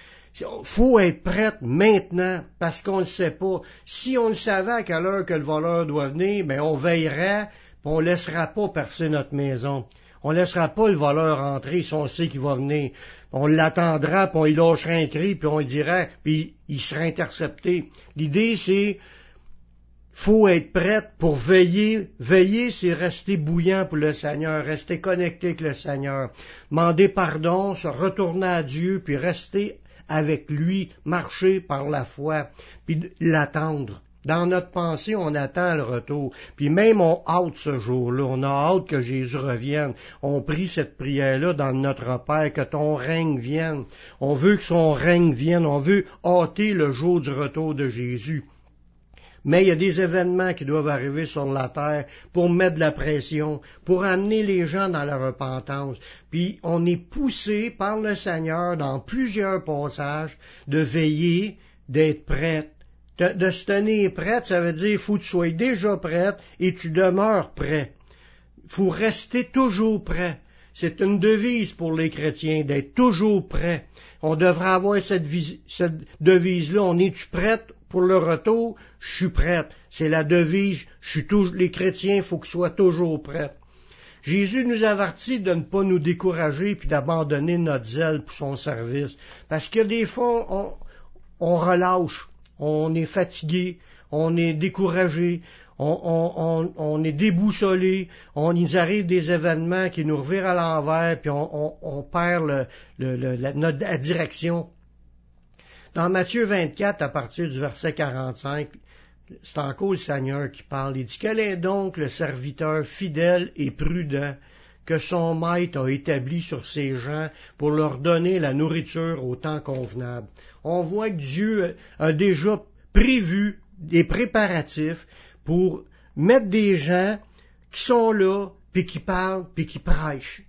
Faut 0.64 1.00
être 1.00 1.24
prêt 1.24 1.54
maintenant, 1.62 2.44
parce 2.60 2.82
qu'on 2.82 3.00
ne 3.00 3.06
sait 3.06 3.32
pas. 3.32 3.62
Si 3.86 4.18
on 4.18 4.30
le 4.30 4.34
savait 4.34 4.72
à 4.72 4.84
quelle 4.84 5.06
heure 5.06 5.26
que 5.26 5.34
le 5.34 5.44
voleur 5.44 5.86
doit 5.86 6.10
venir, 6.10 6.46
ben 6.46 6.62
on 6.62 6.76
veillerait, 6.76 7.50
puis 7.82 7.92
on 7.92 8.00
laissera 8.00 8.48
pas 8.48 8.70
percer 8.70 9.10
notre 9.10 9.34
maison. 9.34 9.86
On 10.22 10.32
laissera 10.32 10.68
pas 10.70 10.90
le 10.90 10.96
voleur 10.96 11.40
entrer 11.40 11.82
si 11.82 11.94
on 11.94 12.08
sait 12.08 12.28
qu'il 12.28 12.42
va 12.42 12.56
venir. 12.56 12.92
On 13.32 13.48
l'attendra, 13.48 14.28
puis 14.28 14.40
on 14.40 14.46
y 14.46 14.54
lâchera 14.54 14.94
un 14.94 15.08
cri, 15.08 15.36
puis 15.36 15.48
on 15.48 15.62
dirait, 15.62 16.10
puis 16.24 16.56
il 16.68 16.82
sera 16.82 17.02
intercepté. 17.02 17.90
L'idée, 18.16 18.58
c'est 18.58 19.00
faut 20.12 20.48
être 20.48 20.74
prête 20.74 21.12
pour 21.18 21.36
veiller. 21.36 22.10
Veiller, 22.20 22.72
c'est 22.72 22.94
rester 22.94 23.38
bouillant 23.38 23.86
pour 23.86 23.98
le 23.98 24.13
Seigneur, 24.13 24.63
rester 24.63 25.00
connecté 25.00 25.48
avec 25.48 25.62
le 25.62 25.74
Seigneur, 25.74 26.32
demander 26.72 27.10
pardon, 27.10 27.75
se 27.75 27.88
retourner 27.88 28.48
à 28.48 28.63
Dieu, 28.63 29.01
puis 29.04 29.18
rester 29.18 29.80
avec 30.08 30.50
lui, 30.50 30.92
marcher 31.06 31.62
par 31.62 31.89
la 31.89 32.04
foi, 32.04 32.50
puis 32.86 33.12
l'attendre. 33.20 34.01
Dans 34.25 34.46
notre 34.46 34.72
pensée, 34.72 35.16
on 35.16 35.34
attend 35.34 35.75
le 35.75 35.84
retour. 35.84 36.34
Puis 36.58 36.70
même 36.70 37.00
on 37.00 37.22
hâte 37.25 37.56
ce 37.56 37.80
jour-là. 37.80 38.24
On 38.24 38.44
a 38.44 38.48
hâte 38.48 38.88
que 38.88 39.01
Jésus 39.01 39.38
revienne. 39.38 39.94
On 40.22 40.42
prie 40.42 40.68
cette 40.68 40.98
prière-là 40.98 41.54
dans 41.54 41.72
notre 41.72 42.25
Père, 42.25 42.51
que 42.51 42.62
ton 42.62 42.96
règne 42.96 43.39
vienne. 43.39 43.86
On 44.20 44.34
veut 44.34 44.58
que 44.58 44.63
son 44.63 44.92
règne 44.92 45.32
vienne. 45.32 45.66
On 45.66 45.78
veut 45.78 46.06
hâter 46.25 46.74
le 46.74 46.92
jour 46.92 47.22
du 47.22 47.32
retour 47.32 47.75
de 47.75 47.88
Jésus. 47.88 48.44
Mais 49.46 49.63
il 49.63 49.67
y 49.67 49.72
a 49.72 49.75
des 49.75 50.01
événements 50.01 50.53
qui 50.53 50.65
doivent 50.65 50.88
arriver 50.88 51.25
sur 51.25 51.46
la 51.46 51.69
terre 51.69 52.05
pour 52.34 52.50
mettre 52.50 52.75
de 52.75 52.79
la 52.79 52.91
pression, 52.91 53.62
pour 53.86 54.03
amener 54.03 54.43
les 54.43 54.65
gens 54.65 54.89
dans 54.89 55.03
la 55.03 55.17
repentance. 55.17 55.98
Puis 56.29 56.60
on 56.63 56.86
est 56.86 56.98
poussé 56.98 57.69
par 57.69 58.00
le 58.00 58.15
Seigneur 58.15 58.77
dans 58.77 59.00
plusieurs 59.00 59.63
passages 59.63 60.38
de 60.67 60.79
veiller, 60.79 61.58
d'être 61.88 62.25
prête. 62.25 62.72
De, 63.17 63.51
se 63.51 63.65
tenir 63.65 64.13
prête, 64.13 64.46
ça 64.46 64.62
veut 64.62 64.72
dire 64.72 64.98
faut 65.00 65.17
que 65.17 65.24
tu 65.24 65.27
sois 65.27 65.50
déjà 65.50 65.98
prête 65.98 66.38
et 66.60 66.74
tu 66.74 66.89
demeures 66.89 67.51
prêt. 67.51 67.93
faut 68.69 68.89
rester 68.89 69.43
toujours 69.43 70.01
prêt. 70.03 70.39
C'est 70.74 71.01
une 71.01 71.19
devise 71.19 71.74
pour 71.74 71.91
les 71.91 72.10
chrétiens 72.10 72.63
d'être 72.63 72.93
toujours 72.96 73.46
prêt. 73.46 73.88
On 74.22 74.36
devrait 74.38 74.69
avoir 74.69 75.01
cette, 75.01 75.27
cette 75.67 76.22
devise-là. 76.22 76.84
On 76.84 76.98
est-tu 76.98 77.27
prête 77.27 77.74
pour 77.89 78.01
le 78.01 78.17
retour, 78.17 78.75
je 79.00 79.15
suis 79.15 79.29
prête. 79.29 79.75
C'est 79.89 80.10
la 80.10 80.24
devise, 80.24 80.86
je 81.01 81.10
suis 81.10 81.27
les 81.53 81.72
chrétiens, 81.72 82.18
il 82.18 82.24
faut 82.24 82.40
qu'ils 82.40 82.51
soient 82.51 82.70
toujours 82.70 83.22
prêts. 83.22 83.53
Jésus 84.22 84.66
nous 84.66 84.83
avertit 84.83 85.40
de 85.40 85.53
ne 85.53 85.61
pas 85.61 85.83
nous 85.83 86.00
décourager 86.00 86.75
puis 86.75 86.87
d'abandonner 86.87 87.57
notre 87.57 87.85
zèle 87.85 88.22
pour 88.22 88.33
son 88.33 88.55
service. 88.55 89.18
Parce 89.48 89.70
que 89.70 89.79
des 89.79 90.05
fois, 90.05 90.46
on, 90.50 90.74
on 91.40 91.57
relâche, 91.57 92.29
on 92.59 92.94
est 92.96 93.05
fatigué, 93.05 93.79
on 94.11 94.35
est 94.35 94.53
découragé, 94.53 95.42
on, 95.79 96.74
on, 96.77 97.03
est 97.05 97.14
déboussolé, 97.14 98.09
on 98.35 98.51
nous 98.53 98.75
arrive 98.75 99.05
des 99.05 99.31
événements 99.31 99.90
qui 99.90 100.03
nous 100.03 100.18
revirent 100.18 100.48
à 100.48 100.53
l'envers, 100.53 101.22
puis 101.22 101.31
on, 101.31 102.03
perd 102.11 102.68
le, 102.98 103.16
la, 103.16 103.53
notre, 103.53 103.79
la 103.79 103.98
direction. 103.98 104.68
Dans 105.96 106.10
Matthieu 106.10 106.46
24, 106.46 107.02
à 107.02 107.10
partir 107.10 107.50
du 107.50 107.60
verset 107.60 107.94
45, 107.94 108.70
c'est 109.42 109.58
encore 109.58 109.92
le 109.92 109.98
Seigneur 109.98 110.52
qui 110.52 110.64
parle. 110.64 110.98
Il 110.98 111.06
dit, 111.06 111.18
quel 111.20 111.40
est 111.40 111.58
donc 111.58 111.98
le 111.98 112.10
serviteur 112.10 112.86
fidèle 112.86 113.52
et 113.56 113.72
prudent 113.72 114.36
que 114.86 115.00
son 115.00 115.36
maître 115.36 115.80
a 115.80 115.92
établi 115.92 116.42
sur 116.42 116.66
ses 116.66 116.96
gens 116.98 117.30
pour 117.58 117.72
leur 117.72 117.98
donner 118.00 118.40
la 118.40 118.54
nourriture 118.54 119.24
au 119.24 119.36
temps 119.36 119.60
convenable. 119.60 120.28
On 120.64 120.82
voit 120.82 121.10
que 121.10 121.18
Dieu 121.18 121.75
a 121.98 122.14
déjà 122.14 122.62
prévu 122.94 123.60
des 123.78 124.04
préparatifs 124.04 125.08
pour 125.44 125.84
mettre 126.16 126.48
des 126.48 126.75
gens 126.75 127.20
qui 127.72 127.84
sont 127.84 128.12
là, 128.12 128.48
puis 128.74 128.86
qui 128.86 129.00
parlent, 129.00 129.46
puis 129.56 129.66
qui 129.66 129.80
prêchent, 129.80 130.44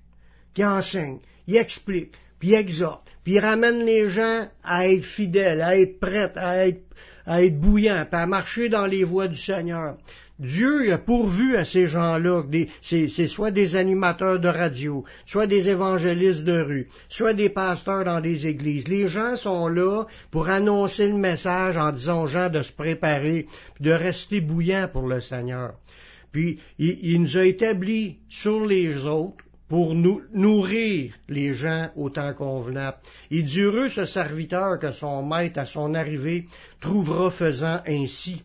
qui 0.55 0.65
enseignent, 0.65 1.21
qui 1.47 1.57
expliquent, 1.57 2.17
puis 2.41 2.55
exhortent, 2.55 3.07
puis 3.23 3.35
il 3.35 3.39
ramène 3.39 3.85
les 3.85 4.11
gens 4.11 4.49
à 4.65 4.89
être 4.89 5.05
fidèles, 5.05 5.61
à 5.61 5.79
être 5.79 6.01
prêts, 6.01 6.33
à 6.35 6.67
être, 6.67 6.83
à 7.27 7.45
être 7.45 7.61
bouillants, 7.61 8.07
puis 8.11 8.21
à 8.21 8.27
marcher 8.27 8.69
dans 8.69 8.87
les 8.87 9.05
voies 9.05 9.29
du 9.29 9.39
Seigneur. 9.39 9.97
Dieu 10.41 10.91
a 10.91 10.97
pourvu 10.97 11.55
à 11.59 11.67
ces 11.67 11.87
gens-là, 11.87 12.45
c'est 12.81 13.29
soit 13.29 13.51
des 13.51 13.77
animateurs 13.77 14.41
de 14.41 14.49
radio, 14.49 15.05
soit 15.27 15.47
des 15.47 15.69
évangélistes 15.69 16.45
de 16.45 16.59
rue, 16.59 16.89
soit 17.11 17.35
des 17.35 17.51
pasteurs 17.51 18.05
dans 18.05 18.23
des 18.23 18.47
églises. 18.47 18.89
Les 18.89 19.07
gens 19.07 19.37
sont 19.37 19.69
là 19.69 20.07
pour 20.31 20.49
annoncer 20.49 21.09
le 21.09 21.19
message 21.19 21.77
en 21.77 21.93
disant 21.93 22.23
aux 22.23 22.27
gens 22.27 22.49
de 22.49 22.63
se 22.63 22.73
préparer, 22.73 23.49
de 23.81 23.91
rester 23.91 24.41
bouillants 24.41 24.89
pour 24.91 25.07
le 25.07 25.21
Seigneur. 25.21 25.75
Puis 26.33 26.59
il, 26.79 26.99
il 27.03 27.21
nous 27.21 27.37
a 27.37 27.45
établis 27.45 28.17
sur 28.31 28.65
les 28.65 29.05
autres 29.05 29.45
pour 29.71 29.95
nous 29.95 30.21
nourrir 30.35 31.15
les 31.29 31.55
gens 31.55 31.91
au 31.95 32.11
temps 32.11 32.35
convenable. 32.35 32.97
Il 33.31 33.45
dit 33.45 33.61
heureux 33.61 33.89
ce 33.89 34.05
serviteur 34.05 34.81
que 34.81 34.91
son 34.91 35.25
maître 35.25 35.61
à 35.61 35.65
son 35.65 35.95
arrivée 35.95 36.47
trouvera 36.81 37.31
faisant 37.31 37.81
ainsi. 37.87 38.43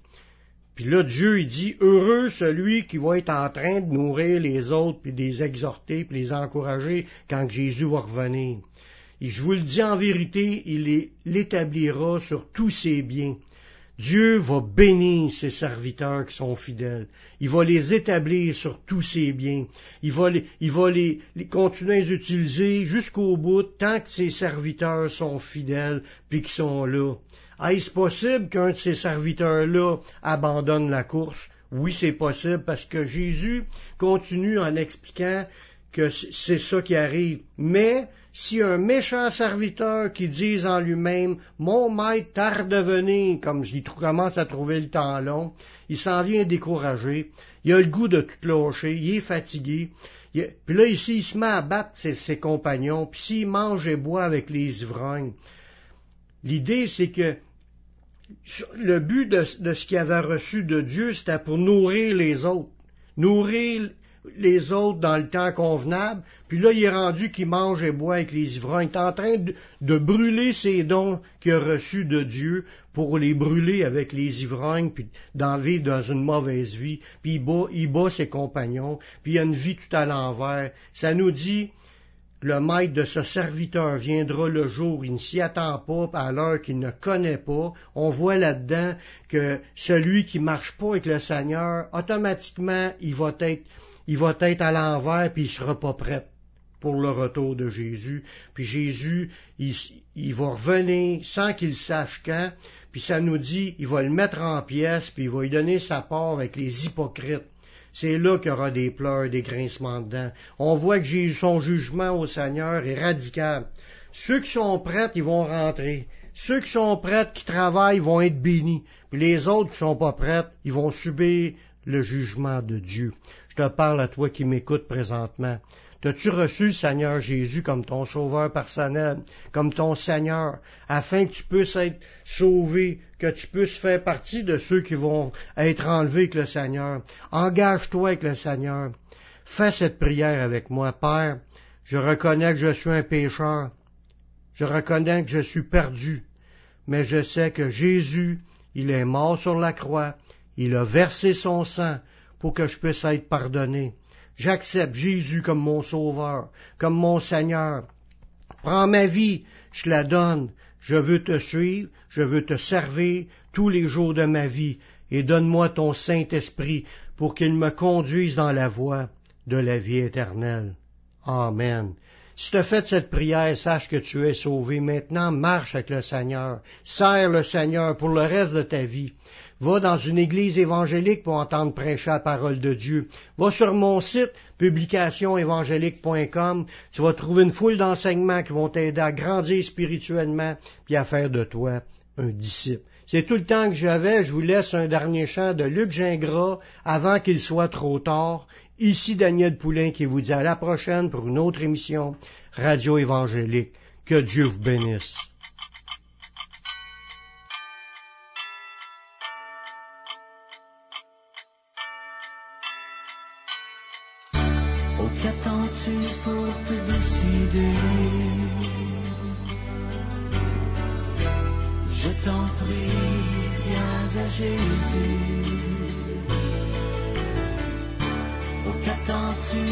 Puis 0.76 0.86
là, 0.86 1.02
Dieu, 1.02 1.40
il 1.40 1.48
dit, 1.48 1.78
heureux 1.82 2.30
celui 2.30 2.86
qui 2.86 2.98
va 2.98 3.18
être 3.18 3.32
en 3.32 3.50
train 3.50 3.82
de 3.82 3.92
nourrir 3.92 4.40
les 4.40 4.72
autres, 4.72 5.00
puis 5.02 5.14
les 5.14 5.42
exhorter, 5.42 6.06
puis 6.06 6.20
les 6.20 6.32
encourager 6.32 7.08
quand 7.28 7.50
Jésus 7.50 7.86
va 7.86 8.02
revenir. 8.02 8.60
Et 9.20 9.30
je 9.30 9.42
vous 9.42 9.54
le 9.54 9.62
dis 9.62 9.82
en 9.82 9.98
vérité, 9.98 10.62
il 10.68 11.10
l'établira 11.26 12.20
sur 12.20 12.52
tous 12.52 12.70
ses 12.70 13.02
biens. 13.02 13.36
Dieu 13.98 14.38
va 14.40 14.60
bénir 14.60 15.32
ses 15.32 15.50
serviteurs 15.50 16.26
qui 16.26 16.36
sont 16.36 16.56
fidèles. 16.56 17.08
Il 17.40 17.50
va 17.50 17.64
les 17.64 17.94
établir 17.94 18.54
sur 18.54 18.80
tous 18.82 19.02
ses 19.02 19.32
biens. 19.32 19.66
Il 20.04 20.12
va 20.12 20.30
les, 20.30 20.46
il 20.60 20.72
va 20.72 20.92
les, 20.92 21.22
continuer 21.50 21.94
à 21.94 22.00
les 22.00 22.12
utiliser 22.12 22.84
jusqu'au 22.84 23.38
bout 23.38 23.64
tant 23.64 24.02
que 24.02 24.10
ses 24.10 24.30
serviteurs 24.30 25.10
sont 25.10 25.40
fidèles 25.40 26.04
puis 26.30 26.42
qu'ils 26.42 26.52
sont 26.52 26.86
là. 26.86 27.16
Est-ce 27.64 27.90
possible 27.90 28.50
qu'un 28.50 28.72
de 28.72 28.76
ces 28.76 28.96
serviteurs-là 28.96 29.98
abandonne 30.22 30.90
la 30.90 31.06
course? 31.06 31.50
Oui, 31.72 31.94
c'est 31.94 32.12
possible 32.12 32.64
parce 32.66 32.84
que 32.84 33.06
Jésus 33.06 33.64
continue 33.98 34.60
en 34.60 34.76
expliquant 34.76 35.46
que 35.94 36.10
c'est 36.10 36.58
ça 36.58 36.82
qui 36.82 36.96
arrive. 36.96 37.40
Mais 37.58 38.10
si 38.38 38.62
un 38.62 38.78
méchant 38.78 39.32
serviteur 39.32 40.12
qui 40.12 40.28
dit 40.28 40.66
en 40.66 40.82
lui-même 40.82 41.38
Mon 41.58 41.90
maître 41.90 42.34
tarde 42.34 42.68
de 42.68 42.76
venir, 42.76 43.40
comme 43.40 43.64
il 43.64 43.82
commence 43.82 44.38
à 44.38 44.46
trouver 44.46 44.82
le 44.82 44.90
temps 44.90 45.22
long, 45.22 45.54
il 45.88 45.96
s'en 45.96 46.22
vient 46.22 46.44
découragé, 46.44 47.32
il 47.64 47.72
a 47.72 47.80
le 47.80 47.86
goût 47.86 48.10
de 48.10 48.20
tout 48.20 48.46
lâcher, 48.46 48.94
il 48.94 49.16
est 49.16 49.22
fatigué. 49.22 49.90
puis 50.34 50.76
là, 50.76 50.86
ici, 50.86 51.20
il 51.20 51.24
se 51.24 51.38
met 51.38 51.46
à 51.46 51.62
battre 51.62 51.92
ses, 51.96 52.38
compagnons, 52.38 53.06
puis 53.06 53.22
s'il 53.22 53.48
mange 53.48 53.88
et 53.88 53.96
boit 53.96 54.26
avec 54.26 54.50
les 54.50 54.82
ivrognes. 54.82 55.32
L'idée, 56.44 56.90
c'est 56.90 57.12
que 57.12 57.38
le 58.76 59.00
but 59.00 59.28
de, 59.30 59.46
de 59.60 59.74
ce 59.74 59.86
qu'il 59.86 59.98
avait 59.98 60.20
reçu 60.20 60.64
de 60.64 60.82
Dieu, 60.82 61.14
c'était 61.14 61.40
pour 61.40 61.58
nourrir 61.58 62.14
les 62.18 62.46
autres. 62.46 62.70
Nourrir 63.16 63.92
les 64.38 64.72
autres 64.72 65.00
dans 65.00 65.18
le 65.18 65.30
temps 65.30 65.52
convenable, 65.52 66.22
puis 66.48 66.60
là, 66.60 66.72
il 66.72 66.84
est 66.84 66.90
rendu 66.90 67.32
qu'il 67.32 67.48
mange 67.48 67.84
et 67.84 67.92
boit 67.92 68.16
avec 68.16 68.32
les 68.32 68.58
ivrognes. 68.58 68.90
Il 68.92 68.98
est 68.98 69.02
en 69.02 69.14
train 69.14 69.36
de, 69.82 69.98
brûler 69.98 70.54
ses 70.54 70.84
dons 70.84 71.20
qu'il 71.40 71.54
a 71.54 71.60
reçus 71.60 72.06
de 72.06 72.24
Dieu 72.24 72.66
pour 72.94 73.18
les 73.18 73.34
brûler 73.34 73.84
avec 73.84 74.14
les 74.14 74.44
ivrognes, 74.44 74.92
puis 74.92 75.08
d'en 75.34 75.58
vivre 75.58 75.84
dans 75.84 76.02
une 76.02 76.24
mauvaise 76.24 76.76
vie, 76.76 77.00
puis 77.22 77.42
il 77.72 77.88
bat, 77.92 78.10
ses 78.10 78.30
compagnons, 78.30 79.00
puis 79.24 79.34
il 79.34 79.40
a 79.40 79.44
une 79.44 79.56
vie 79.56 79.76
tout 79.76 79.96
à 79.96 80.06
l'envers. 80.06 80.72
Ça 80.94 81.14
nous 81.14 81.32
dit, 81.32 81.72
le 82.42 82.60
maître 82.60 82.94
de 82.94 83.06
ce 83.06 83.24
serviteur 83.24 83.96
viendra 83.98 84.48
le 84.48 84.68
jour, 84.68 85.04
il 85.04 85.14
ne 85.14 85.18
s'y 85.18 85.42
attend 85.42 85.80
pas 85.80 86.10
à 86.14 86.32
l'heure 86.32 86.62
qu'il 86.62 86.78
ne 86.78 86.92
connaît 86.92 87.40
pas. 87.40 87.74
On 87.96 88.12
voit 88.12 88.38
là-dedans 88.38 88.94
que 89.30 89.60
celui 89.74 90.26
qui 90.26 90.38
marche 90.38 90.78
pas 90.78 90.90
avec 90.90 91.08
le 91.08 91.18
Seigneur, 91.18 91.88
automatiquement, 91.92 92.92
il 93.02 93.16
va 93.16 93.34
être 93.40 93.64
il 94.08 94.18
va 94.18 94.36
être 94.40 94.62
à 94.62 94.72
l'envers 94.72 95.32
puis 95.34 95.44
il 95.44 95.50
sera 95.50 95.80
pas 95.80 95.94
prêt 95.94 96.28
pour 96.80 97.02
le 97.02 97.10
retour 97.10 97.56
de 97.56 97.70
Jésus. 97.70 98.24
Puis 98.54 98.64
Jésus, 98.64 99.32
il, 99.58 100.36
va 100.36 100.50
revenir 100.50 101.26
sans 101.26 101.54
qu'il 101.54 101.74
sache 101.74 102.22
quand, 102.24 102.52
puis 102.92 103.02
ça 103.02 103.20
nous 103.20 103.40
dit, 103.40 103.76
il 103.80 103.88
va 103.88 104.04
le 104.04 104.12
mettre 104.12 104.40
en 104.40 104.62
pièces, 104.62 105.10
puis 105.10 105.24
il 105.24 105.30
va 105.30 105.42
lui 105.42 105.50
donner 105.50 105.80
sa 105.80 106.02
part 106.02 106.34
avec 106.34 106.56
les 106.56 106.86
hypocrites. 106.86 107.44
C'est 107.92 108.18
là 108.20 108.38
qu'il 108.38 108.50
y 108.50 108.52
aura 108.52 108.72
des 108.72 108.92
pleurs, 108.92 109.30
des 109.30 109.42
grincements 109.42 110.02
dedans. 110.02 110.32
On 110.60 110.76
voit 110.76 111.00
que 111.00 111.34
son 111.34 111.60
jugement 111.60 112.12
au 112.12 112.28
Seigneur 112.28 112.86
est 112.86 113.02
radical. 113.02 113.66
Ceux 114.12 114.42
qui 114.42 114.52
sont 114.52 114.78
prêts, 114.80 115.10
ils 115.16 115.24
vont 115.24 115.46
rentrer. 115.46 116.08
Ceux 116.34 116.60
qui 116.60 116.70
sont 116.70 116.98
prêts, 116.98 117.30
qui 117.34 117.46
travaillent, 117.46 118.00
vont 118.00 118.22
être 118.22 118.42
bénis. 118.42 118.84
Puis 119.10 119.20
les 119.20 119.48
autres 119.48 119.72
qui 119.72 119.78
sont 119.78 119.96
pas 119.96 120.12
prêts, 120.12 120.44
ils 120.66 120.74
vont 120.74 120.92
subir 120.92 121.54
le 121.86 122.04
jugement 122.04 122.62
de 122.62 122.80
Dieu. 122.80 123.14
Je 123.50 123.56
te 123.56 123.68
parle 123.68 124.02
à 124.02 124.08
toi 124.08 124.30
qui 124.30 124.44
m'écoutes 124.46 124.88
présentement. 124.88 125.60
T'as-tu 126.02 126.30
reçu 126.30 126.66
le 126.66 126.72
Seigneur 126.72 127.20
Jésus 127.20 127.64
comme 127.64 127.84
ton 127.84 128.06
sauveur 128.06 128.52
personnel, 128.52 129.18
comme 129.52 129.74
ton 129.74 129.96
Seigneur, 129.96 130.60
afin 130.88 131.26
que 131.26 131.32
tu 131.32 131.44
puisses 131.44 131.76
être 131.78 132.00
sauvé, 132.24 133.00
que 133.18 133.32
tu 133.32 133.48
puisses 133.48 133.78
faire 133.78 134.04
partie 134.04 134.44
de 134.44 134.58
ceux 134.58 134.82
qui 134.82 134.94
vont 134.94 135.32
être 135.58 135.88
enlevés 135.88 136.24
avec 136.24 136.36
le 136.36 136.46
Seigneur? 136.46 137.02
Engage-toi 137.32 138.10
avec 138.10 138.24
le 138.24 138.36
Seigneur. 138.36 138.92
Fais 139.46 139.72
cette 139.72 139.98
prière 139.98 140.44
avec 140.44 140.70
moi. 140.70 140.94
Père, 140.94 141.40
je 141.86 141.98
reconnais 141.98 142.54
que 142.54 142.60
je 142.60 142.74
suis 142.74 142.92
un 142.92 143.04
pécheur. 143.04 143.72
Je 144.54 144.66
reconnais 144.66 145.24
que 145.24 145.30
je 145.30 145.40
suis 145.40 145.64
perdu. 145.64 146.24
Mais 146.88 147.04
je 147.04 147.24
sais 147.24 147.52
que 147.52 147.70
Jésus, 147.70 148.42
il 148.76 148.92
est 148.92 149.06
mort 149.06 149.40
sur 149.40 149.58
la 149.58 149.74
croix. 149.74 150.16
Il 150.58 150.76
a 150.76 150.84
versé 150.84 151.34
son 151.34 151.64
sang 151.64 151.98
pour 152.40 152.54
que 152.54 152.68
je 152.68 152.78
puisse 152.78 153.04
être 153.06 153.28
pardonné. 153.28 153.94
J'accepte 154.38 154.96
Jésus 154.96 155.42
comme 155.42 155.60
mon 155.60 155.82
sauveur, 155.82 156.50
comme 156.78 156.96
mon 156.96 157.20
Seigneur. 157.20 157.84
Prends 158.64 158.88
ma 158.88 159.08
vie, 159.08 159.44
je 159.72 159.90
la 159.90 160.04
donne. 160.04 160.52
Je 160.82 160.96
veux 160.96 161.24
te 161.24 161.40
suivre, 161.40 161.90
je 162.10 162.22
veux 162.22 162.46
te 162.46 162.58
servir 162.58 163.26
tous 163.54 163.70
les 163.70 163.88
jours 163.88 164.14
de 164.14 164.26
ma 164.26 164.48
vie, 164.48 164.78
et 165.10 165.24
donne-moi 165.24 165.70
ton 165.70 165.94
Saint-Esprit 165.94 166.86
pour 167.18 167.34
qu'il 167.34 167.54
me 167.54 167.70
conduise 167.72 168.36
dans 168.36 168.52
la 168.52 168.68
voie 168.68 169.10
de 169.48 169.58
la 169.58 169.80
vie 169.80 169.98
éternelle. 169.98 170.76
Amen. 171.26 171.94
Si 172.36 172.52
tu 172.52 172.58
as 172.58 172.64
fait 172.64 172.86
cette 172.86 173.10
prière, 173.10 173.56
sache 173.56 173.88
que 173.88 173.96
tu 173.96 174.28
es 174.28 174.34
sauvé. 174.34 174.80
Maintenant, 174.82 175.32
marche 175.32 175.74
avec 175.74 175.90
le 175.90 176.02
Seigneur. 176.02 176.60
Sers 176.84 177.30
le 177.30 177.44
Seigneur 177.44 177.96
pour 177.96 178.10
le 178.10 178.22
reste 178.22 178.54
de 178.54 178.62
ta 178.62 178.84
vie. 178.84 179.14
Va 179.62 179.80
dans 179.80 179.98
une 179.98 180.18
église 180.18 180.60
évangélique 180.60 181.24
pour 181.24 181.36
entendre 181.36 181.74
prêcher 181.74 182.10
la 182.10 182.20
parole 182.20 182.60
de 182.60 182.74
Dieu. 182.74 183.08
Va 183.38 183.52
sur 183.52 183.74
mon 183.74 184.02
site, 184.02 184.34
publicationévangélique.com. 184.58 186.66
Tu 186.92 187.02
vas 187.02 187.14
trouver 187.14 187.44
une 187.44 187.54
foule 187.54 187.78
d'enseignements 187.78 188.44
qui 188.44 188.52
vont 188.52 188.68
t'aider 188.68 189.00
à 189.00 189.14
grandir 189.14 189.64
spirituellement 189.64 190.58
puis 190.86 190.98
à 190.98 191.06
faire 191.06 191.30
de 191.30 191.46
toi 191.46 191.84
un 192.18 192.28
disciple. 192.28 192.84
C'est 193.08 193.24
tout 193.24 193.36
le 193.36 193.46
temps 193.46 193.70
que 193.70 193.76
j'avais. 193.76 194.24
Je 194.24 194.34
vous 194.34 194.42
laisse 194.42 194.74
un 194.74 194.88
dernier 194.88 195.28
chant 195.28 195.54
de 195.54 195.64
Luc 195.64 195.92
Gingras 195.92 196.60
avant 196.84 197.20
qu'il 197.20 197.40
soit 197.40 197.70
trop 197.70 198.00
tard. 198.00 198.48
Ici 198.80 199.16
Daniel 199.16 199.58
Poulain 199.58 199.92
qui 199.92 200.06
vous 200.06 200.22
dit 200.22 200.34
à 200.34 200.44
la 200.44 200.56
prochaine 200.56 201.10
pour 201.10 201.28
une 201.28 201.40
autre 201.40 201.62
émission 201.62 202.16
Radio 202.54 202.98
Évangélique. 202.98 203.74
Que 204.06 204.22
Dieu 204.22 204.46
vous 204.46 204.60
bénisse. 204.60 205.16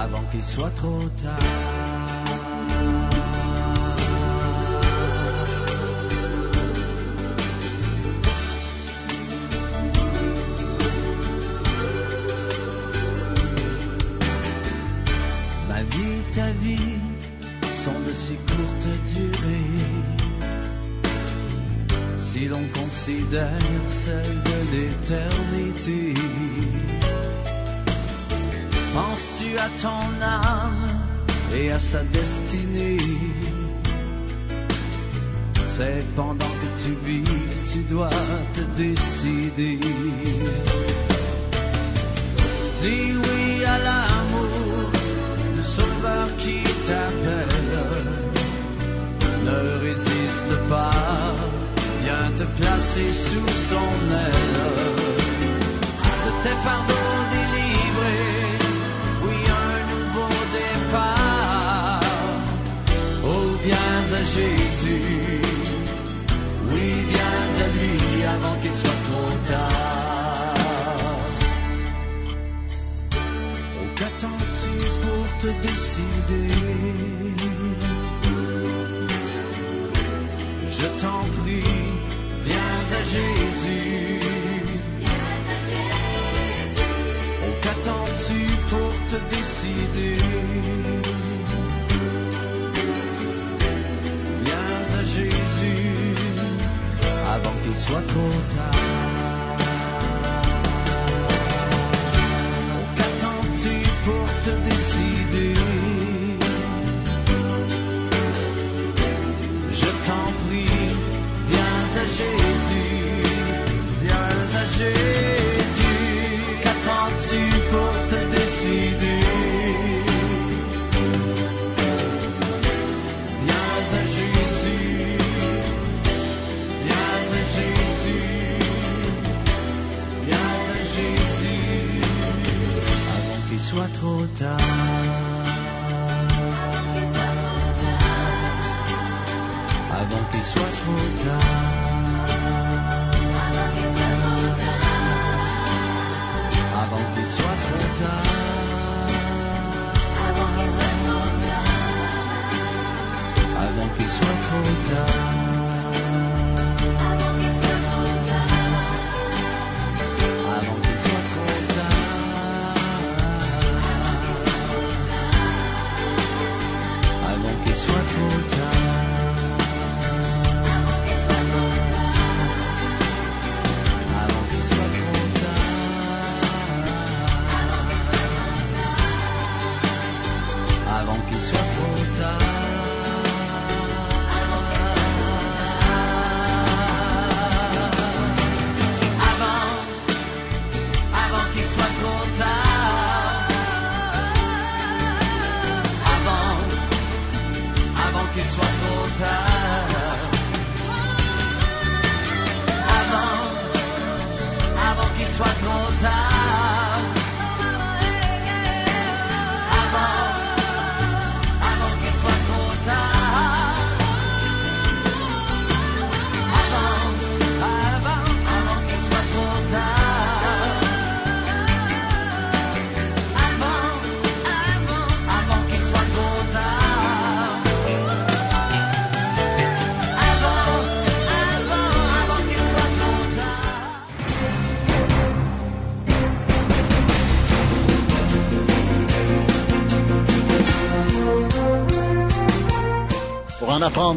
avant 0.00 0.24
qu'il 0.30 0.42
soit 0.42 0.70
trop 0.70 1.08
tard. 1.20 1.79